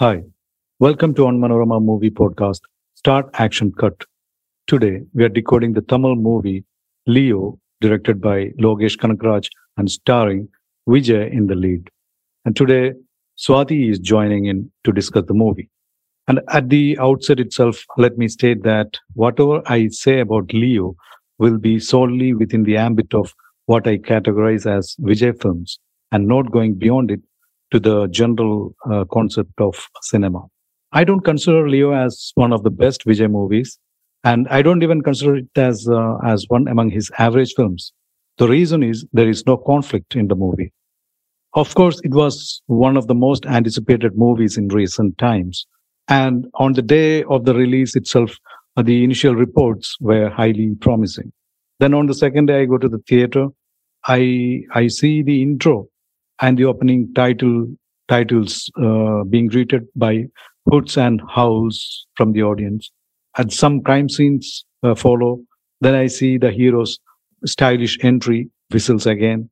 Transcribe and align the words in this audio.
Hi, 0.00 0.22
welcome 0.78 1.12
to 1.14 1.22
Onmanorama 1.22 1.82
Movie 1.82 2.12
Podcast, 2.12 2.60
Start 2.94 3.28
Action 3.34 3.72
Cut. 3.72 4.04
Today, 4.68 5.02
we 5.12 5.24
are 5.24 5.28
decoding 5.28 5.72
the 5.72 5.80
Tamil 5.80 6.14
movie 6.14 6.64
Leo, 7.08 7.58
directed 7.80 8.20
by 8.20 8.50
Lokesh 8.60 8.96
Kanagaraj 8.96 9.48
and 9.76 9.90
starring 9.90 10.48
Vijay 10.88 11.32
in 11.32 11.48
the 11.48 11.56
lead. 11.56 11.90
And 12.44 12.54
today, 12.54 12.92
Swathi 13.36 13.90
is 13.90 13.98
joining 13.98 14.46
in 14.46 14.70
to 14.84 14.92
discuss 14.92 15.24
the 15.26 15.34
movie. 15.34 15.68
And 16.28 16.42
at 16.50 16.68
the 16.68 16.96
outset 17.00 17.40
itself, 17.40 17.84
let 17.96 18.16
me 18.16 18.28
state 18.28 18.62
that 18.62 18.98
whatever 19.14 19.62
I 19.66 19.88
say 19.88 20.20
about 20.20 20.54
Leo 20.54 20.94
will 21.40 21.58
be 21.58 21.80
solely 21.80 22.34
within 22.34 22.62
the 22.62 22.76
ambit 22.76 23.14
of 23.14 23.34
what 23.66 23.88
I 23.88 23.98
categorize 23.98 24.64
as 24.64 24.94
Vijay 25.00 25.42
films 25.42 25.80
and 26.12 26.28
not 26.28 26.52
going 26.52 26.74
beyond 26.74 27.10
it 27.10 27.20
to 27.72 27.80
the 27.80 28.06
general 28.08 28.74
uh, 28.90 29.04
concept 29.12 29.60
of 29.60 29.88
cinema. 30.02 30.42
I 30.92 31.04
don't 31.04 31.20
consider 31.20 31.68
Leo 31.68 31.92
as 31.92 32.32
one 32.34 32.52
of 32.52 32.62
the 32.62 32.70
best 32.70 33.04
Vijay 33.04 33.30
movies, 33.30 33.78
and 34.24 34.48
I 34.48 34.62
don't 34.62 34.82
even 34.82 35.02
consider 35.02 35.36
it 35.36 35.48
as 35.56 35.88
uh, 35.88 36.16
as 36.24 36.46
one 36.48 36.66
among 36.68 36.90
his 36.90 37.10
average 37.18 37.52
films. 37.54 37.92
The 38.38 38.48
reason 38.48 38.82
is 38.82 39.06
there 39.12 39.28
is 39.28 39.44
no 39.46 39.56
conflict 39.56 40.16
in 40.16 40.28
the 40.28 40.34
movie. 40.34 40.72
Of 41.54 41.74
course, 41.74 42.00
it 42.04 42.12
was 42.12 42.62
one 42.66 42.96
of 42.96 43.06
the 43.06 43.14
most 43.14 43.44
anticipated 43.46 44.16
movies 44.16 44.56
in 44.56 44.68
recent 44.68 45.18
times, 45.18 45.66
and 46.08 46.46
on 46.54 46.72
the 46.72 46.82
day 46.82 47.24
of 47.24 47.44
the 47.44 47.54
release 47.54 47.96
itself, 47.96 48.36
uh, 48.76 48.82
the 48.82 49.04
initial 49.04 49.34
reports 49.34 49.96
were 50.00 50.30
highly 50.30 50.74
promising. 50.80 51.32
Then 51.80 51.94
on 51.94 52.06
the 52.06 52.14
second 52.14 52.46
day, 52.46 52.62
I 52.62 52.64
go 52.64 52.78
to 52.78 52.88
the 52.88 53.02
theater. 53.08 53.48
I 54.06 54.62
I 54.72 54.86
see 54.88 55.22
the 55.22 55.42
intro 55.42 55.88
and 56.40 56.58
the 56.58 56.64
opening 56.64 57.12
title 57.14 57.66
titles 58.08 58.70
uh, 58.82 59.22
being 59.24 59.46
greeted 59.46 59.86
by 59.94 60.24
hoots 60.70 60.96
and 60.96 61.20
howls 61.28 62.06
from 62.14 62.32
the 62.32 62.42
audience. 62.42 62.90
And 63.36 63.52
some 63.52 63.82
crime 63.82 64.08
scenes 64.08 64.64
uh, 64.82 64.94
follow. 64.94 65.40
Then 65.80 65.94
I 65.94 66.06
see 66.06 66.38
the 66.38 66.50
hero's 66.50 66.98
stylish 67.44 67.98
entry, 68.02 68.50
whistles 68.72 69.06
again. 69.06 69.50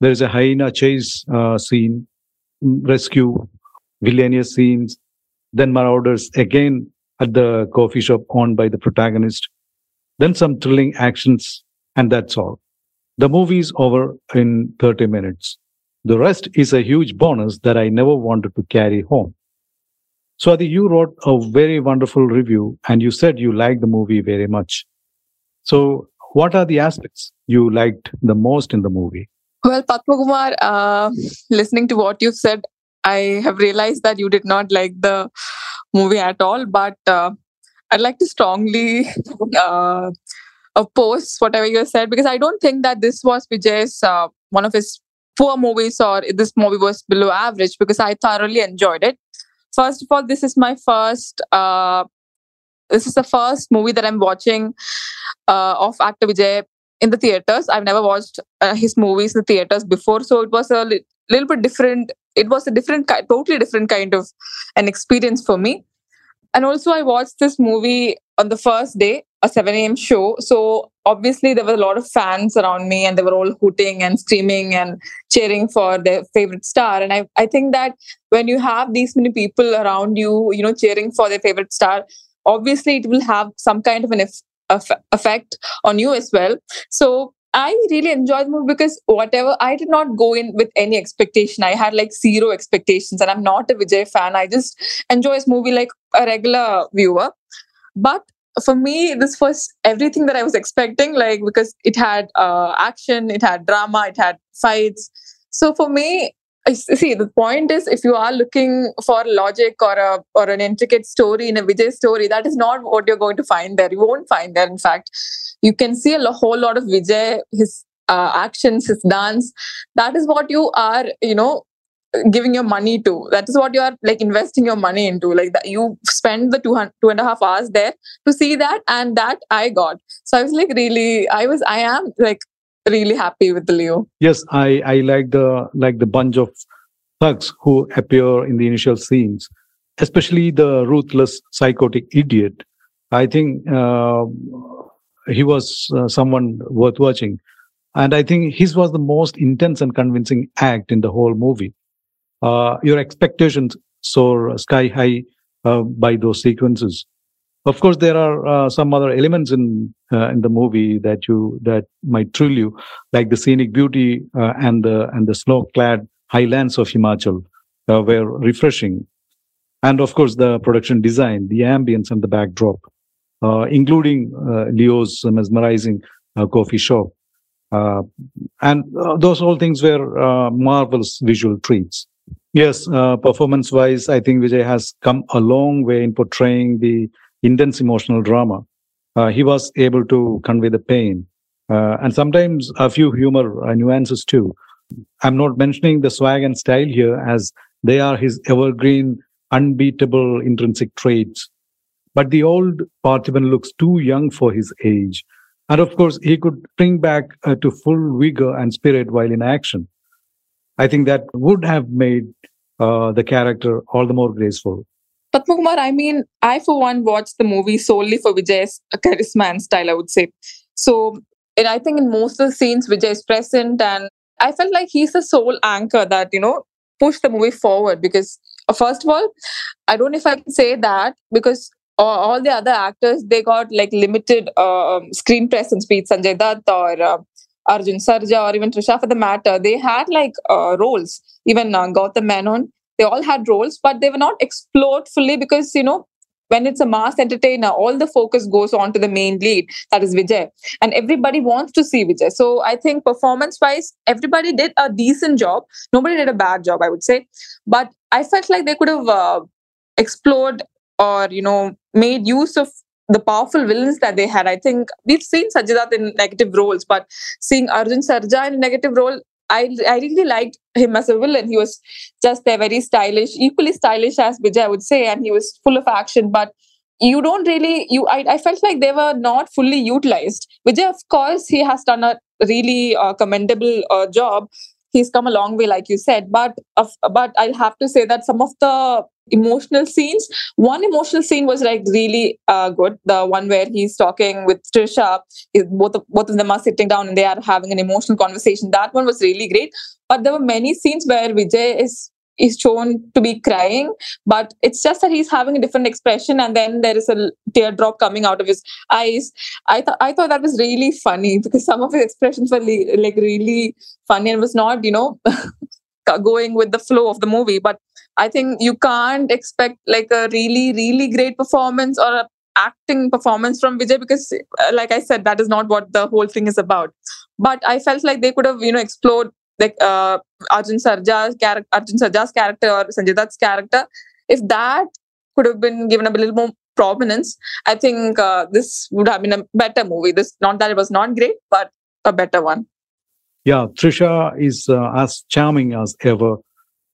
There 0.00 0.10
is 0.10 0.20
a 0.20 0.28
hyena 0.28 0.70
chase 0.70 1.24
uh, 1.32 1.58
scene, 1.58 2.06
rescue, 2.62 3.48
villainous 4.02 4.54
scenes. 4.54 4.98
Then 5.52 5.72
marauders 5.72 6.30
again 6.36 6.90
at 7.20 7.34
the 7.34 7.66
coffee 7.74 8.00
shop 8.00 8.22
owned 8.30 8.56
by 8.56 8.68
the 8.68 8.78
protagonist. 8.78 9.48
Then 10.18 10.34
some 10.34 10.58
thrilling 10.58 10.94
actions, 10.96 11.64
and 11.96 12.10
that's 12.12 12.36
all. 12.36 12.60
The 13.18 13.28
movie 13.28 13.58
is 13.58 13.72
over 13.76 14.14
in 14.34 14.72
30 14.78 15.06
minutes. 15.06 15.58
The 16.04 16.18
rest 16.18 16.48
is 16.54 16.72
a 16.72 16.82
huge 16.82 17.16
bonus 17.16 17.58
that 17.58 17.76
I 17.76 17.88
never 17.88 18.14
wanted 18.14 18.54
to 18.56 18.62
carry 18.70 19.02
home. 19.02 19.34
Swathi, 20.42 20.68
you 20.68 20.88
wrote 20.88 21.14
a 21.26 21.38
very 21.50 21.80
wonderful 21.80 22.26
review 22.26 22.78
and 22.88 23.02
you 23.02 23.10
said 23.10 23.38
you 23.38 23.52
liked 23.52 23.82
the 23.82 23.86
movie 23.86 24.22
very 24.22 24.46
much. 24.46 24.86
So, 25.64 26.08
what 26.32 26.54
are 26.54 26.64
the 26.64 26.78
aspects 26.78 27.32
you 27.46 27.70
liked 27.70 28.10
the 28.22 28.34
most 28.34 28.72
in 28.72 28.80
the 28.82 28.88
movie? 28.88 29.28
Well, 29.62 29.82
Padma 29.82 30.54
uh, 30.62 31.10
listening 31.50 31.88
to 31.88 31.96
what 31.96 32.22
you've 32.22 32.36
said, 32.36 32.62
I 33.04 33.42
have 33.44 33.58
realized 33.58 34.02
that 34.04 34.18
you 34.18 34.30
did 34.30 34.46
not 34.46 34.72
like 34.72 34.98
the 35.00 35.30
movie 35.92 36.18
at 36.18 36.40
all. 36.40 36.64
But 36.64 36.96
uh, 37.06 37.32
I'd 37.90 38.00
like 38.00 38.18
to 38.18 38.26
strongly 38.26 39.06
uh, 39.56 40.10
oppose 40.74 41.36
whatever 41.40 41.66
you 41.66 41.84
said 41.84 42.08
because 42.08 42.26
I 42.26 42.38
don't 42.38 42.60
think 42.60 42.82
that 42.82 43.00
this 43.00 43.22
was 43.22 43.46
Vijay's 43.46 44.02
uh, 44.02 44.28
one 44.50 44.64
of 44.64 44.72
his 44.72 45.00
poor 45.40 45.56
movies 45.56 45.98
or 46.00 46.22
this 46.40 46.52
movie 46.56 46.76
was 46.76 47.02
below 47.08 47.30
average 47.30 47.76
because 47.78 47.98
I 47.98 48.14
thoroughly 48.14 48.60
enjoyed 48.60 49.02
it. 49.02 49.18
First 49.74 50.02
of 50.02 50.08
all, 50.10 50.26
this 50.26 50.42
is 50.42 50.56
my 50.56 50.76
first. 50.84 51.40
Uh, 51.50 52.04
this 52.90 53.06
is 53.06 53.14
the 53.14 53.22
first 53.22 53.70
movie 53.70 53.92
that 53.92 54.04
I'm 54.04 54.18
watching 54.18 54.74
uh, 55.48 55.74
of 55.78 55.96
actor 56.00 56.26
Vijay 56.26 56.64
in 57.00 57.10
the 57.10 57.16
theaters. 57.16 57.68
I've 57.68 57.84
never 57.84 58.02
watched 58.02 58.40
uh, 58.60 58.74
his 58.74 58.96
movies 58.96 59.34
in 59.34 59.40
the 59.40 59.44
theaters 59.44 59.84
before, 59.84 60.22
so 60.24 60.40
it 60.42 60.50
was 60.50 60.70
a 60.70 60.84
li- 60.84 61.04
little 61.30 61.46
bit 61.46 61.62
different. 61.62 62.12
It 62.36 62.48
was 62.48 62.66
a 62.66 62.70
different, 62.70 63.10
totally 63.28 63.58
different 63.58 63.88
kind 63.88 64.12
of 64.14 64.28
an 64.76 64.88
experience 64.88 65.44
for 65.44 65.56
me. 65.56 65.84
And 66.52 66.64
also, 66.64 66.90
I 66.90 67.02
watched 67.02 67.38
this 67.38 67.58
movie 67.58 68.16
on 68.36 68.48
the 68.48 68.58
first 68.58 68.98
day, 68.98 69.24
a 69.42 69.48
7 69.48 69.74
a.m. 69.74 69.96
show. 69.96 70.36
So 70.38 70.90
obviously, 71.06 71.54
there 71.54 71.64
were 71.64 71.74
a 71.74 71.84
lot 71.84 71.96
of 71.96 72.08
fans 72.08 72.56
around 72.56 72.88
me, 72.88 73.06
and 73.06 73.16
they 73.16 73.22
were 73.22 73.34
all 73.34 73.54
hooting 73.60 74.02
and 74.02 74.18
screaming 74.18 74.74
and 74.74 75.00
cheering 75.30 75.68
for 75.68 75.98
their 75.98 76.24
favorite 76.34 76.64
star. 76.64 77.02
And 77.02 77.12
I, 77.12 77.26
I 77.36 77.46
think 77.46 77.72
that 77.72 77.96
when 78.28 78.48
you 78.48 78.58
have 78.58 78.92
these 78.92 79.16
many 79.16 79.30
people 79.30 79.74
around 79.74 80.16
you, 80.16 80.50
you 80.52 80.62
know, 80.62 80.74
cheering 80.74 81.12
for 81.12 81.28
their 81.28 81.40
favorite 81.40 81.72
star, 81.72 82.04
obviously 82.46 82.96
it 82.96 83.06
will 83.06 83.22
have 83.22 83.48
some 83.56 83.82
kind 83.82 84.04
of 84.04 84.10
an 84.10 84.26
effect 85.12 85.58
on 85.84 85.98
you 85.98 86.14
as 86.14 86.30
well. 86.32 86.56
So 86.90 87.34
I 87.52 87.70
really 87.90 88.12
enjoyed 88.12 88.46
the 88.46 88.50
movie 88.50 88.66
because 88.68 89.00
whatever 89.06 89.56
I 89.60 89.74
did 89.74 89.88
not 89.88 90.16
go 90.16 90.34
in 90.34 90.52
with 90.54 90.70
any 90.76 90.96
expectation. 90.96 91.64
I 91.64 91.74
had 91.74 91.94
like 91.94 92.12
zero 92.12 92.50
expectations, 92.50 93.20
and 93.20 93.30
I'm 93.30 93.42
not 93.42 93.70
a 93.70 93.74
Vijay 93.74 94.08
fan. 94.08 94.36
I 94.36 94.46
just 94.46 94.80
enjoy 95.10 95.34
this 95.34 95.48
movie 95.48 95.72
like 95.72 95.88
a 96.14 96.24
regular 96.26 96.86
viewer. 96.94 97.32
But 97.96 98.22
for 98.64 98.74
me, 98.74 99.14
this 99.14 99.40
was 99.40 99.72
everything 99.84 100.26
that 100.26 100.36
I 100.36 100.42
was 100.42 100.54
expecting, 100.54 101.14
like 101.14 101.40
because 101.44 101.74
it 101.84 101.96
had 101.96 102.28
uh, 102.34 102.74
action, 102.78 103.30
it 103.30 103.42
had 103.42 103.66
drama, 103.66 104.06
it 104.08 104.16
had 104.16 104.38
fights. 104.60 105.10
So 105.50 105.74
for 105.74 105.88
me, 105.88 106.34
I 106.66 106.74
see 106.74 107.14
the 107.14 107.26
point 107.26 107.70
is 107.70 107.86
if 107.88 108.04
you 108.04 108.14
are 108.14 108.32
looking 108.32 108.92
for 109.04 109.22
logic 109.26 109.80
or 109.80 109.94
a 109.94 110.18
or 110.34 110.50
an 110.50 110.60
intricate 110.60 111.06
story 111.06 111.48
in 111.48 111.56
a 111.56 111.62
Vijay 111.62 111.90
story, 111.92 112.28
that 112.28 112.46
is 112.46 112.56
not 112.56 112.82
what 112.82 113.06
you're 113.06 113.16
going 113.16 113.36
to 113.38 113.44
find 113.44 113.78
there. 113.78 113.88
You 113.90 114.00
won't 114.00 114.28
find 114.28 114.54
there. 114.54 114.66
In 114.66 114.78
fact, 114.78 115.10
you 115.62 115.74
can 115.74 115.96
see 115.96 116.14
a 116.14 116.32
whole 116.32 116.58
lot 116.58 116.76
of 116.76 116.84
Vijay, 116.84 117.40
his 117.52 117.84
uh, 118.08 118.32
actions, 118.34 118.86
his 118.86 119.02
dance. 119.08 119.52
That 119.94 120.16
is 120.16 120.26
what 120.26 120.50
you 120.50 120.70
are, 120.74 121.06
you 121.22 121.34
know, 121.34 121.62
giving 122.30 122.54
your 122.54 122.62
money 122.64 123.00
to. 123.02 123.28
That 123.30 123.48
is 123.48 123.56
what 123.56 123.74
you 123.74 123.80
are 123.80 123.96
like 124.02 124.20
investing 124.20 124.64
your 124.64 124.76
money 124.76 125.06
into. 125.06 125.32
Like 125.32 125.52
that 125.52 125.68
you 125.68 125.98
spend 126.06 126.52
the 126.52 126.58
two, 126.58 126.76
two 127.00 127.10
and 127.10 127.20
a 127.20 127.24
half 127.24 127.42
hours 127.42 127.70
there 127.70 127.94
to 128.26 128.32
see 128.32 128.56
that 128.56 128.80
and 128.88 129.16
that 129.16 129.38
i 129.50 129.68
got. 129.68 129.98
So 130.24 130.38
i 130.38 130.42
was 130.42 130.52
like 130.52 130.72
really 130.74 131.28
i 131.28 131.46
was 131.46 131.62
i 131.62 131.78
am 131.78 132.12
like 132.18 132.40
really 132.88 133.14
happy 133.14 133.52
with 133.52 133.66
the 133.66 133.72
leo. 133.72 134.06
Yes 134.20 134.44
i 134.50 134.80
i 134.84 134.96
like 135.00 135.30
the 135.30 135.68
like 135.74 135.98
the 135.98 136.06
bunch 136.06 136.36
of 136.36 136.50
thugs 137.20 137.52
who 137.60 137.88
appear 137.96 138.44
in 138.44 138.56
the 138.56 138.66
initial 138.66 138.96
scenes 138.96 139.48
especially 139.98 140.50
the 140.50 140.86
ruthless 140.86 141.42
psychotic 141.52 142.06
idiot. 142.12 142.64
I 143.12 143.26
think 143.26 143.68
uh, 143.68 144.24
he 145.28 145.42
was 145.42 145.90
uh, 145.94 146.08
someone 146.08 146.58
worth 146.70 146.98
watching. 146.98 147.38
And 147.96 148.14
i 148.14 148.22
think 148.22 148.54
his 148.54 148.76
was 148.76 148.92
the 148.92 149.00
most 149.00 149.36
intense 149.36 149.80
and 149.80 149.92
convincing 149.92 150.48
act 150.58 150.92
in 150.92 151.00
the 151.00 151.10
whole 151.10 151.34
movie 151.34 151.74
your 152.42 152.98
expectations 152.98 153.76
soar 154.02 154.56
sky 154.58 154.88
high 154.88 155.22
uh, 155.64 155.82
by 155.82 156.16
those 156.16 156.40
sequences. 156.40 157.06
Of 157.66 157.80
course, 157.80 157.98
there 157.98 158.16
are 158.16 158.46
uh, 158.46 158.70
some 158.70 158.94
other 158.94 159.10
elements 159.10 159.50
in 159.50 159.94
uh, 160.10 160.30
in 160.30 160.40
the 160.40 160.48
movie 160.48 160.98
that 161.00 161.28
you 161.28 161.58
that 161.62 161.84
might 162.02 162.34
thrill 162.34 162.52
you, 162.52 162.78
like 163.12 163.28
the 163.28 163.36
scenic 163.36 163.72
beauty 163.72 164.22
uh, 164.34 164.54
and 164.58 164.82
the 164.82 165.10
and 165.10 165.28
the 165.28 165.34
snow-clad 165.34 166.08
highlands 166.28 166.78
of 166.78 166.88
Himachal 166.88 167.44
uh, 167.88 168.02
were 168.02 168.24
refreshing, 168.38 169.06
and 169.82 170.00
of 170.00 170.14
course 170.14 170.36
the 170.36 170.58
production 170.60 171.02
design, 171.02 171.48
the 171.48 171.60
ambience, 171.60 172.10
and 172.10 172.22
the 172.22 172.28
backdrop, 172.28 172.80
including 173.70 174.32
Leo's 174.72 175.20
mesmerizing 175.24 176.00
coffee 176.50 176.78
shop. 176.78 177.08
and 178.62 178.84
those 179.18 179.42
all 179.42 179.56
things 179.56 179.82
were 179.82 180.50
marvelous 180.50 181.20
visual 181.22 181.58
treats. 181.60 182.06
Yes, 182.52 182.88
uh, 182.88 183.16
performance 183.16 183.70
wise, 183.70 184.08
I 184.08 184.20
think 184.20 184.42
Vijay 184.42 184.64
has 184.64 184.94
come 185.02 185.24
a 185.30 185.40
long 185.40 185.84
way 185.84 186.02
in 186.02 186.14
portraying 186.14 186.78
the 186.80 187.08
intense 187.42 187.80
emotional 187.80 188.22
drama. 188.22 188.60
Uh, 189.16 189.28
he 189.28 189.42
was 189.42 189.70
able 189.76 190.04
to 190.06 190.40
convey 190.44 190.68
the 190.68 190.78
pain 190.78 191.26
uh, 191.68 191.96
and 192.02 192.14
sometimes 192.14 192.70
a 192.78 192.90
few 192.90 193.12
humor 193.12 193.68
uh, 193.68 193.74
nuances 193.74 194.24
too. 194.24 194.54
I'm 195.22 195.36
not 195.36 195.58
mentioning 195.58 196.00
the 196.00 196.10
swag 196.10 196.42
and 196.42 196.56
style 196.58 196.86
here 196.86 197.16
as 197.16 197.52
they 197.82 198.00
are 198.00 198.16
his 198.16 198.40
evergreen, 198.46 199.18
unbeatable 199.52 200.40
intrinsic 200.40 200.94
traits. 200.96 201.48
But 202.14 202.30
the 202.30 202.42
old 202.44 202.82
Parthiban 203.04 203.50
looks 203.50 203.72
too 203.78 203.98
young 204.00 204.30
for 204.30 204.52
his 204.52 204.72
age. 204.84 205.24
And 205.68 205.80
of 205.80 205.96
course, 205.96 206.18
he 206.22 206.36
could 206.38 206.64
bring 206.76 206.98
back 206.98 207.30
uh, 207.44 207.56
to 207.56 207.70
full 207.70 208.18
vigor 208.18 208.56
and 208.56 208.72
spirit 208.72 209.10
while 209.12 209.30
in 209.32 209.42
action. 209.42 209.88
I 210.80 210.88
think 210.88 211.06
that 211.06 211.24
would 211.34 211.64
have 211.64 211.90
made 211.90 212.24
uh, 212.78 213.12
the 213.12 213.24
character 213.24 213.80
all 213.88 214.06
the 214.06 214.14
more 214.14 214.32
graceful. 214.32 214.86
Padmakumar, 215.34 215.78
I 215.78 215.90
mean, 215.92 216.24
I 216.42 216.58
for 216.58 216.80
one 216.80 217.04
watched 217.04 217.36
the 217.38 217.44
movie 217.44 217.78
solely 217.78 218.16
for 218.18 218.32
Vijay's 218.32 218.80
charisma 219.04 219.50
and 219.50 219.62
style, 219.62 219.90
I 219.90 219.94
would 219.94 220.10
say. 220.10 220.30
So, 220.74 220.94
and 221.56 221.68
I 221.68 221.78
think 221.78 221.98
in 221.98 222.10
most 222.10 222.40
of 222.40 222.48
the 222.48 222.56
scenes, 222.56 222.88
Vijay 222.88 223.10
is 223.10 223.22
present, 223.22 223.82
and 223.82 224.08
I 224.40 224.52
felt 224.52 224.72
like 224.72 224.88
he's 224.90 225.12
the 225.12 225.22
sole 225.22 225.58
anchor 225.62 226.04
that, 226.06 226.30
you 226.32 226.40
know, 226.40 226.64
push 227.00 227.18
the 227.20 227.30
movie 227.30 227.50
forward 227.50 228.00
because 228.00 228.38
uh, 228.68 228.72
first 228.72 229.04
of 229.04 229.08
all 229.08 229.28
i 229.88 229.96
don't 229.96 230.12
know 230.12 230.18
if 230.18 230.26
i 230.26 230.34
can 230.36 230.52
say 230.52 230.76
that 230.76 231.16
because 231.32 231.70
all, 231.98 232.18
all 232.26 232.42
the 232.42 232.50
other 232.50 232.70
actors 232.70 233.24
they 233.26 233.42
got 233.42 233.66
like 233.72 233.92
limited 233.92 234.50
uh, 234.56 234.96
um, 234.96 235.12
screen 235.12 235.48
presence 235.48 235.86
be 235.86 235.98
it 235.98 236.08
sanjay 236.12 236.36
dutt 236.42 236.62
or 236.68 237.02
uh, 237.02 237.18
arjun 237.68 237.98
sarja 238.08 238.42
or 238.48 238.54
even 238.56 238.70
trisha 238.70 238.98
for 239.00 239.06
the 239.06 239.14
matter 239.14 239.58
they 239.58 239.76
had 239.78 240.08
like 240.08 240.32
uh, 240.48 240.76
roles 240.78 241.20
even 241.46 241.74
uh, 241.74 241.86
gautam 241.98 242.24
menon 242.24 242.70
they 242.98 243.04
all 243.04 243.22
had 243.22 243.48
roles 243.48 243.78
but 243.82 244.00
they 244.00 244.10
were 244.10 244.24
not 244.26 244.34
explored 244.40 245.08
fully 245.08 245.36
because 245.36 245.74
you 245.74 245.82
know 245.82 246.06
when 246.50 246.66
it's 246.66 246.80
a 246.80 246.86
mass 246.86 247.18
entertainer, 247.18 247.68
all 247.68 247.96
the 247.96 248.08
focus 248.08 248.46
goes 248.46 248.74
on 248.74 248.92
to 248.92 248.98
the 248.98 249.08
main 249.08 249.38
lead, 249.38 249.68
that 249.92 250.02
is 250.02 250.14
Vijay. 250.14 250.48
And 250.82 250.92
everybody 250.94 251.40
wants 251.40 251.72
to 251.72 251.84
see 251.84 252.04
Vijay. 252.04 252.32
So 252.32 252.60
I 252.62 252.74
think 252.76 253.04
performance 253.04 253.58
wise, 253.62 253.92
everybody 254.08 254.52
did 254.52 254.72
a 254.76 254.90
decent 254.92 255.38
job. 255.38 255.62
Nobody 255.92 256.16
did 256.16 256.28
a 256.28 256.34
bad 256.34 256.64
job, 256.64 256.82
I 256.82 256.88
would 256.90 257.04
say. 257.04 257.26
But 257.66 257.90
I 258.10 258.24
felt 258.24 258.50
like 258.50 258.66
they 258.66 258.74
could 258.74 258.88
have 258.88 259.08
uh, 259.08 259.40
explored 259.96 260.62
or, 260.98 261.28
you 261.30 261.40
know, 261.40 261.76
made 261.94 262.26
use 262.26 262.56
of 262.56 262.68
the 263.12 263.20
powerful 263.20 263.66
villains 263.66 263.98
that 263.98 264.16
they 264.16 264.26
had. 264.26 264.46
I 264.46 264.56
think 264.56 264.88
we've 265.04 265.22
seen 265.22 265.48
Sanjay 265.54 265.74
Dutt 265.74 265.92
in 265.92 266.12
negative 266.16 266.54
roles, 266.54 266.84
but 266.84 267.06
seeing 267.40 267.68
Arjun 267.68 268.00
Sarja 268.00 268.46
in 268.46 268.54
a 268.54 268.58
negative 268.58 268.92
role, 268.96 269.20
I, 269.50 269.76
I 269.86 269.98
really 269.98 270.24
liked 270.24 270.58
him 270.74 270.94
as 270.94 271.08
a 271.08 271.18
villain. 271.18 271.48
He 271.48 271.56
was 271.56 271.80
just 272.22 272.44
there, 272.44 272.58
very 272.58 272.80
stylish, 272.80 273.30
equally 273.36 273.72
stylish 273.72 274.18
as 274.18 274.38
Vijay, 274.38 274.62
I 274.62 274.68
would 274.68 274.82
say, 274.82 275.06
and 275.06 275.24
he 275.24 275.32
was 275.32 275.58
full 275.64 275.76
of 275.76 275.88
action. 275.88 276.30
But 276.30 276.52
you 277.00 277.20
don't 277.20 277.48
really, 277.48 277.86
you 277.90 278.06
I, 278.06 278.24
I 278.28 278.38
felt 278.38 278.62
like 278.62 278.80
they 278.80 278.92
were 278.92 279.14
not 279.14 279.52
fully 279.52 279.78
utilized. 279.78 280.46
Vijay, 280.68 280.88
of 280.88 280.96
course, 281.10 281.48
he 281.48 281.64
has 281.64 281.82
done 281.84 282.04
a 282.04 282.18
really 282.46 282.94
uh, 282.94 283.14
commendable 283.14 283.82
uh, 283.90 284.06
job. 284.06 284.48
He's 284.92 285.10
come 285.10 285.26
a 285.26 285.30
long 285.30 285.56
way, 285.56 285.66
like 285.66 285.88
you 285.88 285.98
said. 285.98 286.30
But 286.30 286.54
uh, 286.76 286.86
but 287.12 287.32
I'll 287.36 287.54
have 287.54 287.76
to 287.78 287.88
say 287.88 288.04
that 288.06 288.24
some 288.24 288.40
of 288.42 288.50
the 288.60 289.04
emotional 289.30 289.86
scenes. 289.86 290.28
One 290.56 290.84
emotional 290.84 291.22
scene 291.22 291.46
was 291.46 291.62
like 291.62 291.82
really 291.86 292.38
uh, 292.48 292.70
good. 292.70 292.98
The 293.04 293.24
one 293.26 293.48
where 293.48 293.66
he's 293.66 293.96
talking 293.96 294.44
with 294.44 294.60
Trisha, 294.74 295.20
both 295.70 295.94
of, 295.94 296.04
both 296.08 296.30
of 296.30 296.36
them 296.36 296.50
are 296.50 296.58
sitting 296.58 296.88
down 296.88 297.08
and 297.08 297.16
they 297.16 297.24
are 297.24 297.40
having 297.40 297.72
an 297.72 297.78
emotional 297.78 298.18
conversation. 298.18 298.70
That 298.72 298.92
one 298.92 299.06
was 299.06 299.20
really 299.22 299.48
great. 299.48 299.72
But 300.08 300.24
there 300.24 300.32
were 300.32 300.40
many 300.40 300.74
scenes 300.74 301.04
where 301.06 301.28
Vijay 301.28 301.80
is 301.80 302.10
is 302.38 302.58
shown 302.58 303.02
to 303.14 303.20
be 303.20 303.40
crying, 303.40 303.92
but 304.26 304.54
it's 304.62 304.82
just 304.82 305.00
that 305.02 305.10
he's 305.10 305.30
having 305.30 305.56
a 305.56 305.60
different 305.60 305.86
expression, 305.86 306.40
and 306.40 306.56
then 306.56 306.80
there 306.80 306.96
is 306.96 307.08
a 307.08 307.30
teardrop 307.54 307.98
coming 307.98 308.24
out 308.24 308.40
of 308.40 308.46
his 308.46 308.62
eyes. 308.90 309.30
I 309.68 309.80
thought 309.82 309.98
I 310.00 310.12
thought 310.12 310.30
that 310.30 310.42
was 310.42 310.58
really 310.58 310.92
funny 310.92 311.38
because 311.38 311.64
some 311.64 311.82
of 311.82 311.92
his 311.92 312.04
expressions 312.04 312.50
were 312.50 312.60
le- 312.60 312.96
like 312.96 313.16
really 313.16 313.74
funny 314.08 314.30
and 314.30 314.40
was 314.40 314.54
not, 314.54 314.84
you 314.84 314.92
know. 314.92 315.18
going 316.24 316.54
with 316.54 316.72
the 316.72 316.78
flow 316.80 317.08
of 317.08 317.20
the 317.20 317.26
movie 317.26 317.60
but 317.60 317.78
I 318.16 318.28
think 318.28 318.60
you 318.60 318.76
can't 318.76 319.30
expect 319.30 319.78
like 319.86 320.08
a 320.10 320.28
really, 320.32 320.72
really 320.72 321.08
great 321.08 321.38
performance 321.38 321.98
or 321.98 322.14
a 322.14 322.28
acting 322.56 323.10
performance 323.10 323.60
from 323.60 323.78
Vijay 323.78 323.98
because, 323.98 324.32
uh, 324.58 324.70
like 324.74 324.92
I 324.92 325.00
said, 325.00 325.24
that 325.24 325.40
is 325.40 325.48
not 325.48 325.68
what 325.68 325.92
the 325.92 326.06
whole 326.08 326.26
thing 326.26 326.46
is 326.46 326.58
about. 326.58 326.92
But 327.38 327.62
I 327.66 327.78
felt 327.78 328.04
like 328.04 328.20
they 328.20 328.32
could 328.32 328.44
have, 328.44 328.60
you 328.60 328.72
know, 328.72 328.80
explored 328.80 329.30
like 329.60 329.76
uh, 329.80 330.18
Arjun 330.50 330.78
Sarja's 330.78 331.36
character, 331.36 331.68
Arjun 331.72 331.98
Sarja's 331.98 332.32
character 332.32 332.70
or 332.70 332.84
Sanjay 332.86 333.14
Dutt's 333.14 333.36
character. 333.36 333.86
If 334.28 334.40
that 334.48 334.86
could 335.36 335.46
have 335.46 335.60
been 335.60 335.88
given 335.88 336.06
a 336.06 336.10
little 336.10 336.34
more 336.34 336.50
prominence, 336.76 337.36
I 337.66 337.74
think 337.76 338.18
uh, 338.18 338.46
this 338.50 338.88
would 338.90 339.08
have 339.08 339.22
been 339.22 339.32
a 339.32 339.44
better 339.54 339.84
movie. 339.84 340.12
This 340.12 340.36
not 340.40 340.58
that 340.58 340.70
it 340.70 340.76
was 340.76 340.90
not 340.90 341.14
great, 341.14 341.36
but 341.50 341.70
a 342.04 342.12
better 342.12 342.42
one. 342.42 342.66
Yeah, 343.44 343.66
Trisha 343.72 344.38
is 344.40 344.68
uh, 344.68 344.92
as 344.94 345.24
charming 345.28 345.72
as 345.74 345.96
ever 346.02 346.36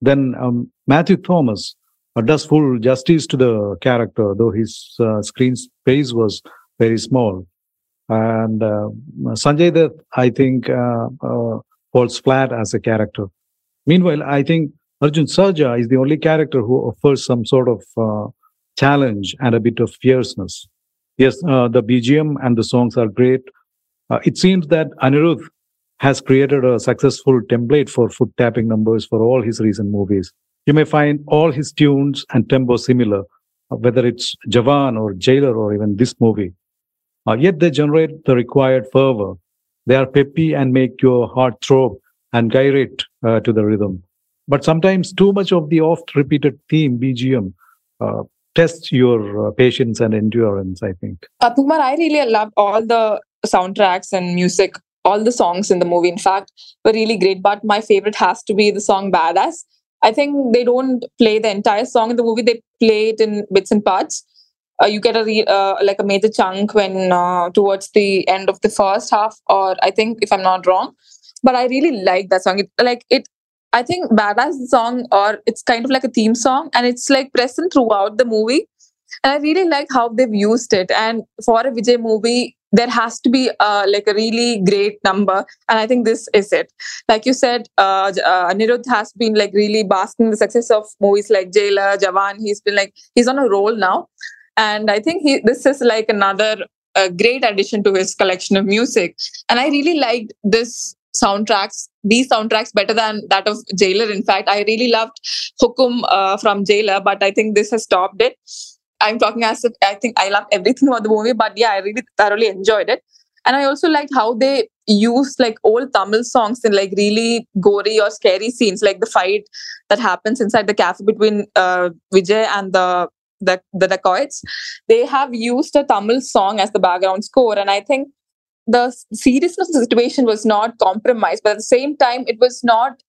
then 0.01 0.35
um, 0.41 0.71
Matthew 0.87 1.17
Thomas 1.17 1.75
uh, 2.15 2.21
does 2.21 2.45
full 2.45 2.79
justice 2.79 3.27
to 3.29 3.37
the 3.37 3.77
character, 3.81 4.35
though 4.37 4.51
his 4.51 4.95
uh, 5.01 5.23
screen 5.23 5.57
space 5.57 6.13
was 6.13 6.43
very 6.79 6.99
small. 6.99 7.47
And 8.09 8.63
uh, 8.63 8.89
Sanjay 9.35 9.73
Dutt, 9.73 9.93
I 10.15 10.31
think, 10.31 10.69
falls 11.97 12.19
flat 12.21 12.53
as 12.53 12.75
a 12.75 12.81
character. 12.81 13.25
Meanwhile, 13.87 14.23
I 14.23 14.43
think 14.43 14.71
Arjun 15.01 15.25
Sarja 15.25 15.81
is 15.81 15.89
the 15.89 15.97
only 15.97 16.19
character 16.19 16.61
who 16.61 16.81
offers 16.89 17.25
some 17.25 17.47
sort 17.47 17.69
of 17.71 17.83
uh, 17.97 18.31
challenge 18.79 19.35
and 19.41 19.55
a 19.55 19.61
bit 19.61 19.81
of 19.81 19.95
fierceness. 20.03 20.69
Yes, 21.17 21.39
the 21.41 21.83
BGM 21.91 22.35
and 22.45 22.59
the 22.59 22.65
songs 22.65 22.99
are 22.99 23.09
great. 23.09 23.41
it 24.25 24.37
seems 24.37 24.67
that 24.67 24.89
Anirudh 25.03 25.43
has 26.01 26.21
created 26.21 26.65
a 26.65 26.79
successful 26.79 27.41
template 27.51 27.89
for 27.89 28.11
foot 28.11 28.33
tapping 28.37 28.69
numbers 28.69 29.07
for 29.07 29.23
all 29.23 29.43
his 29.43 29.61
recent 29.61 29.91
movies. 29.91 30.33
You 30.67 30.75
may 30.75 30.85
find 30.85 31.21
all 31.29 31.51
his 31.51 31.73
tunes 31.73 32.27
and 32.35 32.51
tempo 32.51 32.77
similar, 32.77 33.21
uh, 33.71 33.77
whether 33.77 34.07
it's 34.07 34.35
Jawan 34.51 35.01
or 35.01 35.15
Jailer 35.15 35.57
or 35.57 35.73
even 35.73 35.97
this 35.97 36.15
movie. 36.21 36.53
Uh, 37.27 37.37
yet 37.47 37.61
they 37.61 37.71
generate 37.71 38.25
the 38.27 38.35
required 38.35 38.87
fervor. 38.93 39.35
They 39.87 39.97
are 39.97 40.07
peppy 40.07 40.55
and 40.55 40.73
make 40.73 41.01
your 41.01 41.29
heart 41.29 41.55
throb 41.65 41.95
and 42.33 42.51
gyrate 42.51 43.05
uh, 43.25 43.41
to 43.41 43.53
the 43.53 43.65
rhythm. 43.65 44.03
But 44.49 44.65
sometimes 44.65 45.13
too 45.13 45.33
much 45.33 45.53
of 45.53 45.71
the 45.71 45.81
oft 45.81 46.15
repeated 46.15 46.59
theme 46.69 46.99
BGM 46.99 47.53
uh, 48.01 48.23
tests 48.55 48.91
your 48.93 49.49
uh, 49.49 49.51
patience 49.53 50.01
and 50.01 50.15
endurance, 50.15 50.83
I 50.83 50.93
think. 50.93 51.27
Kumar, 51.55 51.81
I 51.81 51.95
really 51.95 52.31
love 52.31 52.53
all 52.57 52.85
the 52.85 53.21
soundtracks 53.45 54.13
and 54.13 54.35
music 54.35 54.77
all 55.07 55.23
the 55.23 55.33
songs 55.33 55.71
in 55.71 55.79
the 55.79 55.85
movie, 55.85 56.09
in 56.09 56.19
fact, 56.19 56.53
were 56.85 56.93
really 56.93 57.17
great. 57.17 57.41
But 57.41 57.63
my 57.65 57.81
favorite 57.81 58.17
has 58.17 58.43
to 58.43 58.55
be 58.55 58.73
the 58.73 58.81
song 58.81 59.13
Badass. 59.13 59.65
I 60.03 60.13
think 60.13 60.53
they 60.53 60.65
don't 60.65 61.05
play 61.19 61.39
the 61.39 61.49
entire 61.49 61.85
song 61.85 62.11
in 62.11 62.17
the 62.17 62.25
movie, 62.25 62.43
they 62.43 62.61
play 62.81 63.11
it 63.11 63.21
in 63.21 63.47
bits 63.53 63.71
and 63.71 63.85
parts. 63.85 64.25
Uh, 64.83 64.87
you 64.87 65.01
get 65.01 65.17
a 65.17 65.25
re- 65.25 65.45
uh, 65.45 65.75
like 65.83 65.99
a 65.99 66.05
major 66.05 66.29
chunk 66.29 66.75
when 66.75 67.13
uh, 67.13 67.51
towards 67.51 67.91
the 67.93 68.27
end 68.29 68.49
of 68.49 68.61
the 68.61 68.69
first 68.69 69.11
half, 69.11 69.39
or 69.49 69.77
I 69.83 69.91
think 69.91 70.19
if 70.23 70.33
I'm 70.33 70.43
not 70.43 70.67
wrong. 70.67 70.95
But 71.43 71.55
I 71.55 71.67
really 71.67 72.03
like 72.03 72.29
that 72.31 72.43
song. 72.43 72.59
It, 72.59 72.71
like 72.83 73.05
it, 73.11 73.29
I 73.73 73.83
think 73.83 74.11
"Badass" 74.11 74.55
song, 74.69 75.07
or 75.13 75.39
it's 75.47 75.63
kind 75.63 75.85
of 75.85 75.91
like 75.91 76.05
a 76.05 76.09
theme 76.09 76.35
song, 76.35 76.71
and 76.75 76.87
it's 76.87 77.09
like 77.09 77.33
present 77.33 77.73
throughout 77.73 78.19
the 78.19 78.25
movie. 78.25 78.67
And 79.25 79.33
I 79.33 79.37
really 79.39 79.69
like 79.69 79.89
how 79.93 80.09
they've 80.09 80.35
used 80.35 80.73
it. 80.73 80.91
And 80.91 81.23
for 81.45 81.61
a 81.61 81.71
Vijay 81.71 82.01
movie, 82.01 82.57
there 82.73 82.91
has 82.91 83.21
to 83.21 83.31
be 83.31 83.51
uh, 83.61 83.85
like 83.89 84.07
a 84.07 84.15
really 84.15 84.63
great 84.69 84.99
number 85.05 85.45
and 85.69 85.79
i 85.79 85.87
think 85.87 86.05
this 86.05 86.29
is 86.35 86.53
it 86.53 86.73
like 87.09 87.25
you 87.25 87.33
said 87.33 87.69
uh, 87.79 88.13
uh, 88.25 88.53
anirudh 88.53 88.89
has 88.89 89.13
been 89.13 89.35
like 89.35 89.53
really 89.55 89.83
basking 89.83 90.31
the 90.31 90.37
success 90.37 90.71
of 90.71 90.85
movies 91.01 91.31
like 91.31 91.53
jailer 91.53 91.97
jawan 92.05 92.39
he's 92.39 92.61
been 92.61 92.75
like 92.75 92.93
he's 93.15 93.29
on 93.29 93.39
a 93.39 93.49
roll 93.49 93.77
now 93.77 94.07
and 94.57 94.91
i 94.91 94.99
think 94.99 95.23
he 95.23 95.41
this 95.45 95.67
is 95.67 95.81
like 95.81 96.09
another 96.09 96.67
great 97.17 97.45
addition 97.45 97.83
to 97.83 97.93
his 97.93 98.15
collection 98.15 98.57
of 98.57 98.65
music. 98.65 99.17
And 99.49 99.61
i 99.61 99.69
really 99.69 99.99
liked 99.99 100.33
this 100.43 100.97
soundtracks 101.23 101.89
these 102.05 102.29
soundtracks 102.29 102.73
better 102.73 102.95
than 102.95 103.23
that 103.29 103.49
of 103.49 103.59
jailer. 103.79 104.11
In 104.11 104.23
fact 104.23 104.49
i 104.49 104.63
really 104.63 104.89
loved 104.89 105.19
hukum 105.63 106.03
uh, 106.09 106.37
from 106.37 106.65
jailer 106.65 107.01
but 107.01 107.23
i 107.23 107.31
think 107.31 107.55
this 107.55 107.71
has 107.71 107.85
stopped 107.85 108.23
it. 108.23 108.37
I'm 109.01 109.19
talking 109.19 109.45
as 109.45 109.63
if 109.63 109.73
I 109.87 109.95
think 109.95 110.19
I 110.19 110.31
loved 110.31 110.47
everything 110.53 110.89
about 110.93 111.03
the 111.03 111.11
movie, 111.11 111.35
but 111.35 111.53
yeah, 111.57 111.73
I 111.73 111.79
really 111.79 112.03
thoroughly 112.17 112.47
enjoyed 112.47 112.89
it. 112.89 113.03
And 113.45 113.55
I 113.55 113.65
also 113.65 113.89
liked 113.89 114.11
how 114.15 114.35
they 114.35 114.69
used 114.87 115.39
like 115.39 115.59
old 115.65 115.93
Tamil 115.93 116.25
songs 116.25 116.65
in 116.65 116.73
like 116.73 116.95
really 116.97 117.47
gory 117.61 118.01
or 118.01 118.11
scary 118.11 118.51
scenes, 118.51 118.83
like 118.83 119.01
the 119.01 119.07
fight 119.07 119.45
that 119.91 119.99
happens 119.99 120.41
inside 120.41 120.67
the 120.67 120.75
cafe 120.75 121.05
between 121.05 121.47
uh, 121.57 121.91
Vijay 122.13 122.47
and 122.47 122.73
the 122.73 123.09
the 123.41 123.61
the 123.73 123.89
dacoits. 123.89 124.43
They 124.89 125.05
have 125.07 125.35
used 125.35 125.77
a 125.77 125.85
Tamil 125.85 126.21
song 126.21 126.61
as 126.61 126.73
the 126.73 126.79
background 126.79 127.25
score, 127.25 127.59
and 127.59 127.71
I 127.71 127.81
think 127.81 128.09
the 128.67 128.95
seriousness 129.13 129.69
of 129.69 129.75
the 129.75 129.81
situation 129.81 130.25
was 130.25 130.45
not 130.45 130.79
compromised, 130.79 131.43
but 131.45 131.51
at 131.51 131.57
the 131.59 131.63
same 131.63 131.97
time, 131.97 132.25
it 132.27 132.39
was 132.41 132.63
not 132.65 133.03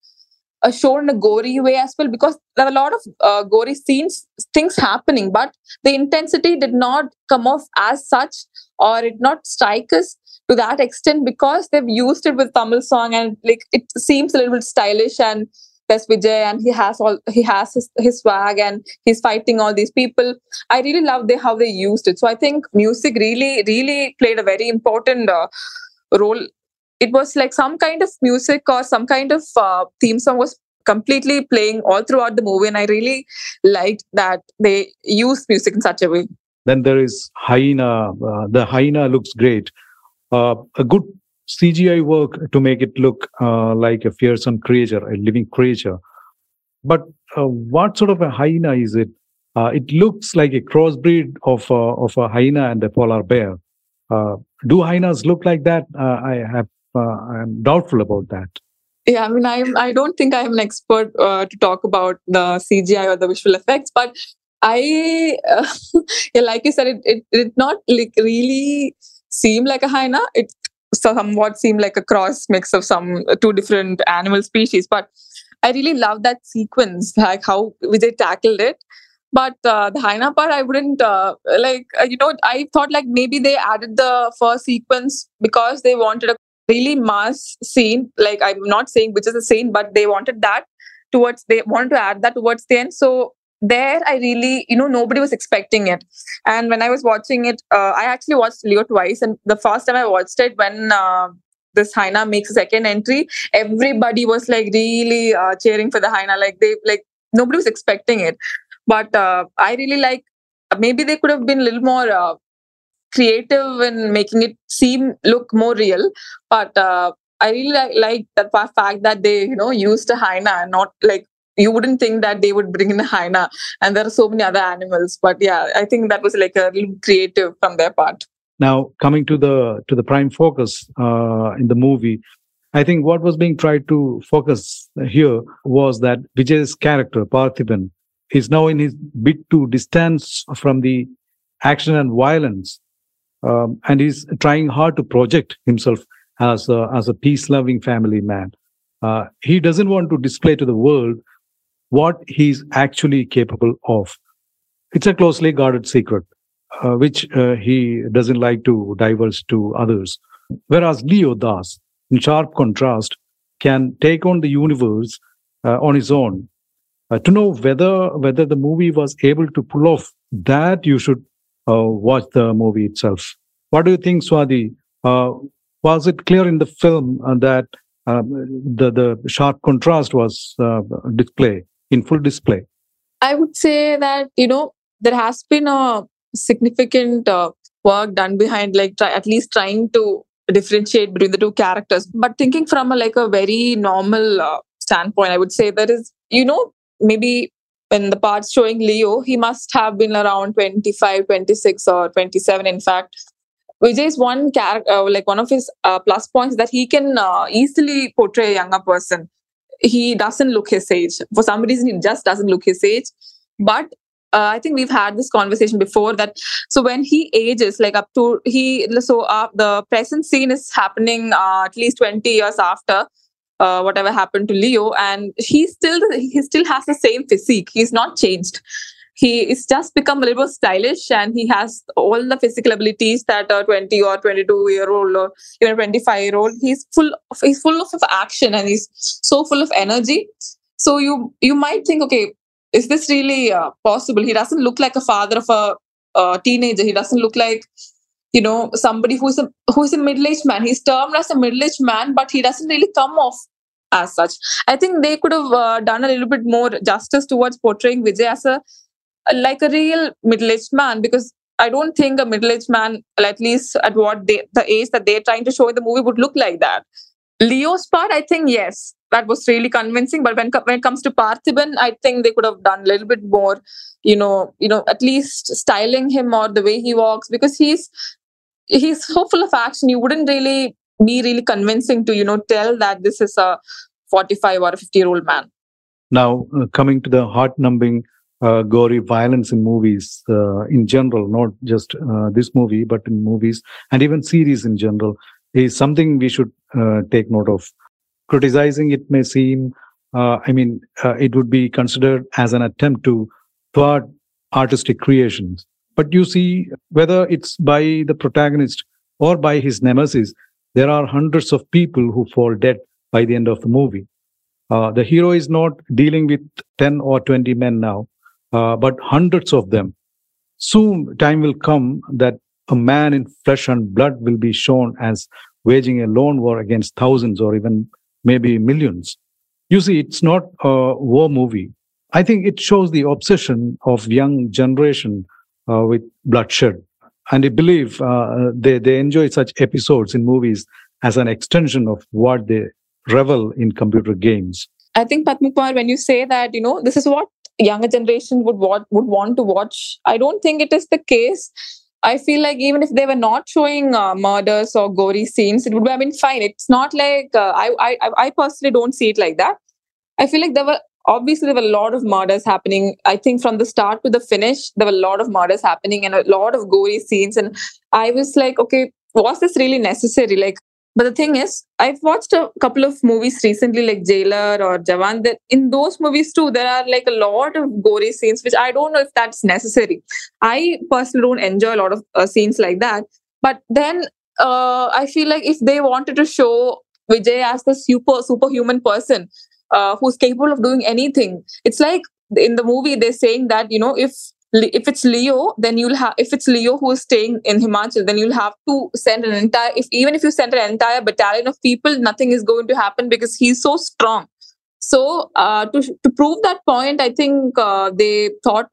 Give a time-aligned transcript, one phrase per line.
[0.63, 3.43] uh, shown in a gory way as well because there were a lot of uh,
[3.43, 8.35] gory scenes things happening but the intensity did not come off as such
[8.79, 10.17] or it not strike us
[10.49, 14.37] to that extent because they've used it with tamil song and like it seems a
[14.37, 15.47] little bit stylish and
[15.87, 19.73] there's Vijay and he has all he has his, his swag and he's fighting all
[19.73, 20.35] these people.
[20.69, 22.19] I really love the, how they used it.
[22.19, 25.47] So I think music really really played a very important uh,
[26.19, 26.47] role
[26.99, 30.59] it was like some kind of music or some kind of uh, theme song was
[30.85, 33.25] completely playing all throughout the movie and i really
[33.63, 36.25] liked that they used music in such a way
[36.65, 39.71] then there is hyena uh, the hyena looks great
[40.31, 41.03] uh, a good
[41.47, 45.97] cgi work to make it look uh, like a fearsome creature a living creature
[46.83, 47.01] But
[47.37, 49.09] uh, what sort of a hyena is it?
[49.55, 53.57] Uh, it looks like a crossbreed of uh, of a hyena and a polar bear.
[54.09, 54.35] Uh,
[54.67, 55.85] do hyenas look like that?
[55.99, 58.49] Uh, I have I'm doubtful about that.
[59.05, 59.77] Yeah, I mean, I'm.
[59.77, 63.55] I don't think I am an expert to talk about the CGI or the visual
[63.55, 64.15] effects, but
[64.61, 65.37] I,
[66.33, 68.95] yeah, like you said, it, it did not like really
[69.29, 70.21] seem like a hyena.
[70.33, 70.53] It
[70.93, 74.87] somewhat seemed like a cross mix of some two different animal species.
[74.87, 75.09] But
[75.63, 78.77] I really love that sequence, like how Vijay tackled it.
[79.33, 81.87] But uh, the hyena part, I wouldn't uh, like.
[81.99, 86.29] Uh, you know, I thought like maybe they added the first sequence because they wanted
[86.29, 86.37] a
[86.69, 88.11] really mass scene.
[88.17, 90.65] Like I'm not saying which is the scene, but they wanted that
[91.11, 91.43] towards.
[91.49, 92.93] They wanted to add that towards the end.
[92.93, 96.03] So there i really you know nobody was expecting it.
[96.45, 99.21] And when i was watching it uh, i actually watched leo twice.
[99.21, 101.29] And the first time i watched it when uh,
[101.73, 106.37] this hyena makes a second entry everybody was like really uh, cheering for the hyena
[106.37, 108.37] like they like nobody was expecting it.
[108.85, 110.23] But uh, i really like
[110.79, 112.35] maybe they could have been a little more uh,
[113.13, 116.11] creative in making it seem look more real.
[116.49, 118.25] But uh, i really like, like
[118.75, 121.25] fact that they you know used a hyena not like
[121.57, 123.49] you wouldn't think that they would bring in a hyena
[123.81, 126.71] and there are so many other animals but yeah i think that was like a
[126.73, 128.25] little creative from their part.
[128.59, 132.19] Now coming to the to the prime focus uh, in the movie
[132.73, 137.89] i think what was being tried to focus here was that vijay's character parthiban
[138.31, 138.95] is now in his
[139.27, 141.07] bid to distance from the
[141.63, 142.79] action and violence
[143.43, 145.99] um, and he's trying hard to project himself
[146.39, 148.51] as a, as a peace loving family man.
[149.01, 151.17] Uh, he doesn't want to display to the world
[151.89, 154.17] what he's actually capable of.
[154.93, 156.23] It's a closely guarded secret,
[156.83, 160.19] uh, which uh, he doesn't like to divulge to others.
[160.67, 161.79] Whereas Leo Das,
[162.09, 163.17] in sharp contrast,
[163.59, 165.19] can take on the universe
[165.65, 166.47] uh, on his own.
[167.09, 171.23] Uh, to know whether whether the movie was able to pull off that, you should
[171.69, 173.35] uh, watch the movie itself.
[173.69, 174.75] What do you think, Swathi?
[175.03, 175.31] Uh,
[175.83, 177.65] was it clear in the film that
[178.05, 180.55] the the sharp contrast was
[181.15, 181.63] displayed?
[181.91, 182.63] In full display?
[183.21, 186.03] I would say that, you know, there has been a
[186.35, 187.51] significant uh,
[187.83, 192.05] work done behind, like, try, at least trying to differentiate between the two characters.
[192.07, 196.13] But thinking from a, like a very normal uh, standpoint, I would say there is,
[196.29, 197.51] you know, maybe
[197.91, 202.79] in the parts showing Leo, he must have been around 25, 26, or 27, in
[202.79, 203.15] fact.
[203.83, 207.45] Vijay's one character, uh, like one of his uh, plus points, that he can uh,
[207.49, 209.29] easily portray a younger person
[209.79, 211.19] he doesn't look his age.
[211.33, 213.05] For some reason, he just doesn't look his age.
[213.59, 213.85] But
[214.33, 216.35] uh, I think we've had this conversation before that.
[216.69, 221.33] So when he ages, like up to he, so uh, the present scene is happening
[221.33, 223.07] uh, at least twenty years after
[223.59, 227.69] uh, whatever happened to Leo, and he still he still has the same physique.
[227.71, 228.61] He's not changed
[229.17, 233.51] he is just become a little stylish and he has all the physical abilities that
[233.51, 235.31] a 20 or 22 year old or
[235.61, 239.61] even 25 year old he's full of, he's full of action and he's so full
[239.61, 240.27] of energy.
[240.77, 242.33] So you you might think okay
[242.73, 244.23] is this really uh, possible?
[244.23, 245.75] He doesn't look like a father of a,
[246.15, 246.83] a teenager.
[246.83, 247.65] He doesn't look like
[248.33, 250.63] you know somebody who's a who's a middle-aged man.
[250.63, 253.37] He's termed as a middle-aged man but he doesn't really come off
[253.91, 254.33] as such.
[254.67, 258.31] I think they could have uh, done a little bit more justice towards portraying vijay
[258.31, 258.61] as a
[259.33, 263.95] like a real middle-aged man because I don't think a middle-aged man, at least at
[263.95, 266.59] what they, the age that they're trying to show in the movie, would look like
[266.59, 266.83] that.
[267.39, 270.23] Leo's part, I think, yes, that was really convincing.
[270.23, 273.07] But when when it comes to Parthiban, I think they could have done a little
[273.07, 273.61] bit more,
[274.03, 277.89] you know, you know, at least styling him or the way he walks because he's
[278.67, 279.89] he's so full of action.
[279.89, 283.59] You wouldn't really be really convincing to you know tell that this is a
[284.09, 285.51] 45 or a 50 year old man.
[286.09, 288.03] Now, uh, coming to the heart-numbing
[288.41, 293.23] uh, gory violence in movies uh, in general, not just uh, this movie, but in
[293.23, 295.15] movies and even series in general,
[295.53, 297.67] is something we should uh, take note of.
[298.27, 299.73] Criticizing it may seem,
[300.13, 303.27] uh, I mean, uh, it would be considered as an attempt to
[303.73, 304.03] thwart
[304.53, 305.65] artistic creations.
[305.95, 308.83] But you see, whether it's by the protagonist
[309.19, 310.33] or by his nemesis,
[310.75, 312.77] there are hundreds of people who fall dead
[313.11, 314.07] by the end of the movie.
[314.69, 316.41] the hero is not dealing with
[316.77, 318.07] 10 or 20 men now
[318.53, 319.95] uh, but hundreds of them.
[320.57, 322.35] Soon, time will come that
[322.69, 325.27] a man in flesh and blood will be shown as
[325.63, 327.89] waging a lone war against thousands or even
[328.23, 329.17] maybe millions.
[329.69, 331.71] You see, it's not a war movie.
[332.13, 335.25] I think it shows the obsession of young generation
[335.69, 336.81] uh, with bloodshed.
[337.31, 340.65] And I believe uh, they, they enjoy such episodes in movies
[341.03, 342.63] as an extension of what they
[343.09, 344.67] revel in computer games.
[344.95, 347.27] I think Padmakumar, when you say that, you know, this is what
[347.59, 349.99] younger generation would want would want to watch.
[350.05, 351.51] I don't think it is the case.
[352.03, 355.73] I feel like even if they were not showing uh, murders or gory scenes, it
[355.73, 356.41] would have been fine.
[356.41, 359.57] It's not like uh, I, I I personally don't see it like that.
[360.19, 362.95] I feel like there were obviously there were a lot of murders happening.
[363.05, 366.05] I think from the start to the finish, there were a lot of murders happening
[366.05, 367.37] and a lot of gory scenes.
[367.37, 367.57] And
[367.93, 370.35] I was like, okay, was this really necessary?
[370.35, 370.57] Like,
[370.97, 375.23] but the thing is, I've watched a couple of movies recently, like Jailer or Jawan.
[375.25, 378.71] That in those movies too, there are like a lot of gory scenes, which I
[378.71, 380.01] don't know if that's necessary.
[380.41, 383.03] I personally don't enjoy a lot of uh, scenes like that.
[383.43, 384.05] But then
[384.39, 389.29] uh, I feel like if they wanted to show Vijay as the super superhuman person
[389.71, 392.01] uh, who's capable of doing anything, it's like
[392.35, 394.11] in the movie they're saying that you know if
[394.53, 398.17] if it's Leo, then you'll have if it's Leo who is staying in Himachal, then
[398.17, 401.61] you'll have to send an entire if even if you send an entire battalion of
[401.61, 404.27] people, nothing is going to happen because he's so strong.
[404.79, 408.67] So uh, to to prove that point, I think uh, they thought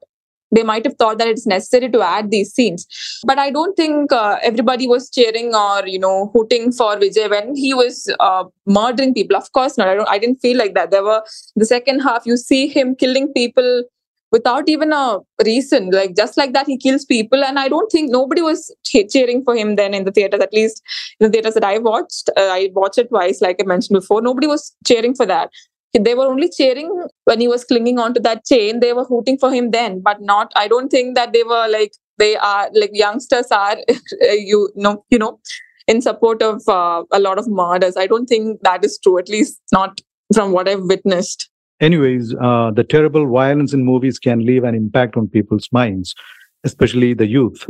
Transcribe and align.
they 0.51 0.63
might 0.63 0.85
have 0.85 0.95
thought 0.95 1.17
that 1.17 1.27
it's 1.27 1.45
necessary 1.45 1.89
to 1.89 2.01
add 2.01 2.31
these 2.31 2.53
scenes. 2.53 2.87
But 3.25 3.39
i 3.39 3.49
don't 3.51 3.75
think 3.75 4.11
uh, 4.11 4.37
everybody 4.41 4.87
was 4.87 5.09
cheering 5.09 5.53
or 5.53 5.85
you 5.85 5.99
know 5.99 6.31
hooting 6.33 6.71
for 6.71 6.95
vijay 6.95 7.29
when 7.29 7.55
he 7.55 7.73
was 7.73 8.09
uh, 8.19 8.45
murdering 8.65 9.13
people. 9.13 9.35
Of 9.35 9.51
course 9.51 9.77
not. 9.77 9.89
I 9.89 9.95
don't 9.95 10.09
i 10.09 10.17
didn't 10.17 10.39
feel 10.39 10.57
like 10.57 10.73
that. 10.75 10.91
There 10.91 11.03
were 11.03 11.21
the 11.55 11.65
second 11.65 11.99
half 11.99 12.25
you 12.25 12.37
see 12.37 12.67
him 12.67 12.95
killing 12.95 13.33
people 13.33 13.83
without 14.31 14.67
even 14.69 14.93
a 14.93 15.19
reason. 15.43 15.89
Like 15.91 16.15
just 16.15 16.37
like 16.37 16.53
that, 16.53 16.67
he 16.67 16.77
kills 16.77 17.05
people, 17.05 17.43
and 17.43 17.59
I 17.59 17.67
don't 17.67 17.91
think 17.91 18.11
nobody 18.11 18.41
was 18.41 18.73
cheering 18.85 19.43
for 19.43 19.55
him 19.55 19.75
then 19.75 19.93
in 19.93 20.05
the 20.05 20.11
theaters. 20.11 20.41
At 20.41 20.53
least 20.53 20.81
in 21.19 21.27
the 21.27 21.31
theaters 21.31 21.53
that 21.55 21.63
I 21.63 21.77
watched, 21.77 22.29
uh, 22.37 22.49
I 22.51 22.69
watched 22.73 22.97
it 22.97 23.09
twice, 23.09 23.41
like 23.41 23.57
I 23.61 23.65
mentioned 23.65 23.99
before. 23.99 24.21
Nobody 24.21 24.47
was 24.47 24.75
cheering 24.85 25.15
for 25.15 25.25
that. 25.25 25.49
They 25.97 26.13
were 26.13 26.25
only 26.25 26.49
cheering 26.49 27.07
when 27.23 27.39
he 27.39 27.47
was 27.47 27.63
clinging 27.63 27.99
onto 27.99 28.19
that 28.21 28.43
chain. 28.45 28.81
They 28.81 28.91
were 28.91 29.05
hooting 29.05 29.37
for 29.37 29.53
him 29.53 29.71
then, 29.71 30.01
but 30.01 30.17
not. 30.19 30.51
I 30.55 30.67
don't 30.67 30.89
think 30.89 31.15
that 31.15 31.31
they 31.31 31.43
were 31.43 31.67
like 31.69 31.93
they 32.17 32.35
are 32.35 32.69
like 32.73 32.91
youngsters 32.93 33.47
are. 33.51 33.77
you 34.21 34.69
know, 34.75 35.03
you 35.09 35.17
know, 35.17 35.39
in 35.87 36.01
support 36.01 36.41
of 36.41 36.61
uh, 36.67 37.03
a 37.11 37.19
lot 37.19 37.39
of 37.39 37.47
murders. 37.47 37.95
I 37.97 38.07
don't 38.07 38.25
think 38.25 38.61
that 38.63 38.83
is 38.83 38.99
true. 39.01 39.17
At 39.17 39.29
least 39.29 39.61
not 39.71 40.01
from 40.33 40.51
what 40.51 40.67
I've 40.67 40.83
witnessed 40.83 41.49
anyways, 41.81 42.33
uh, 42.41 42.71
the 42.71 42.83
terrible 42.83 43.27
violence 43.27 43.73
in 43.73 43.85
movies 43.85 44.19
can 44.19 44.45
leave 44.45 44.63
an 44.63 44.75
impact 44.75 45.17
on 45.17 45.27
people's 45.27 45.69
minds, 45.71 46.15
especially 46.63 47.13
the 47.13 47.27
youth. 47.27 47.67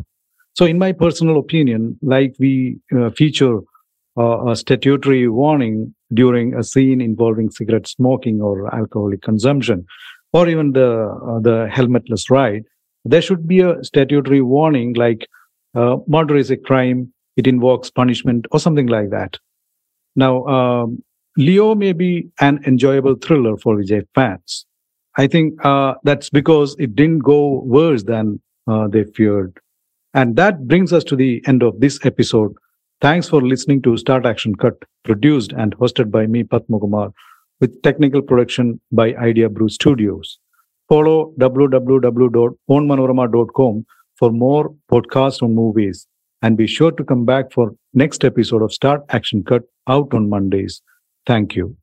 So, 0.53 0.65
in 0.65 0.79
my 0.79 0.91
personal 0.91 1.38
opinion, 1.38 2.00
like 2.01 2.35
we 2.39 2.79
uh, 2.95 3.09
feature 3.12 3.59
uh, 4.17 4.47
a 4.50 4.55
statutory 4.55 5.27
warning 5.27 5.94
during 6.13 6.53
a 6.53 6.63
scene 6.63 7.01
involving 7.01 7.50
cigarette 7.51 7.87
smoking 7.87 8.41
or 8.41 8.74
alcoholic 8.74 9.22
consumption, 9.22 9.85
or 10.33 10.48
even 10.48 10.74
the 10.74 10.89
uh, 11.27 11.39
the 11.39 11.70
helmetless 11.72 12.29
ride, 12.29 12.63
there 13.03 13.22
should 13.22 13.48
be 13.48 13.59
a 13.61 13.83
statutory 13.83 14.41
warning 14.41 14.94
like 14.94 15.27
uh, 15.75 15.98
murder 16.07 16.37
is 16.37 16.51
a 16.51 16.57
crime, 16.57 17.11
it 17.37 17.48
invokes 17.48 17.91
punishment, 17.91 18.46
or 18.51 18.59
something 18.59 18.87
like 18.87 19.09
that. 19.09 19.37
Now, 20.15 20.46
um, 20.48 21.03
Leo 21.37 21.75
may 21.75 21.93
be 21.93 22.29
an 22.39 22.59
enjoyable 22.65 23.15
thriller 23.15 23.57
for 23.57 23.77
Vijay 23.77 24.05
fans. 24.15 24.65
I 25.17 25.27
think 25.27 25.63
uh, 25.65 25.95
that's 26.03 26.29
because 26.29 26.75
it 26.79 26.95
didn't 26.95 27.19
go 27.19 27.61
worse 27.63 28.03
than 28.03 28.39
uh, 28.67 28.87
they 28.87 29.03
feared. 29.03 29.59
And 30.13 30.37
that 30.37 30.67
brings 30.67 30.93
us 30.93 31.03
to 31.05 31.15
the 31.15 31.43
end 31.45 31.63
of 31.63 31.79
this 31.79 32.00
episode. 32.05 32.53
Thanks 33.01 33.27
for 33.27 33.41
listening 33.41 33.81
to 33.83 33.98
Start 33.98 34.25
Action 34.25 34.55
Cut, 34.55 34.81
produced 35.03 35.51
and 35.51 35.75
hosted 35.77 36.09
by 36.09 36.27
me, 36.27 36.43
Padma 36.43 37.11
with 37.59 37.81
technical 37.81 38.21
production 38.21 38.79
by 38.91 39.13
Idea 39.15 39.50
Brew 39.50 39.67
Studios. 39.69 40.37
Follow 40.87 41.33
www.onmanorama.com 41.39 43.85
for 44.17 44.31
more 44.31 44.74
podcasts 44.91 45.41
on 45.41 45.55
movies. 45.55 46.05
And 46.41 46.57
be 46.57 46.67
sure 46.67 46.91
to 46.91 47.01
come 47.03 47.25
back 47.25 47.51
for 47.51 47.74
next 47.93 48.24
episode 48.24 48.61
of 48.61 48.71
Start 48.71 49.01
Action 49.09 49.43
Cut 49.43 49.63
out 49.87 50.13
on 50.13 50.29
Mondays. 50.29 50.81
Thank 51.25 51.55
you. 51.55 51.77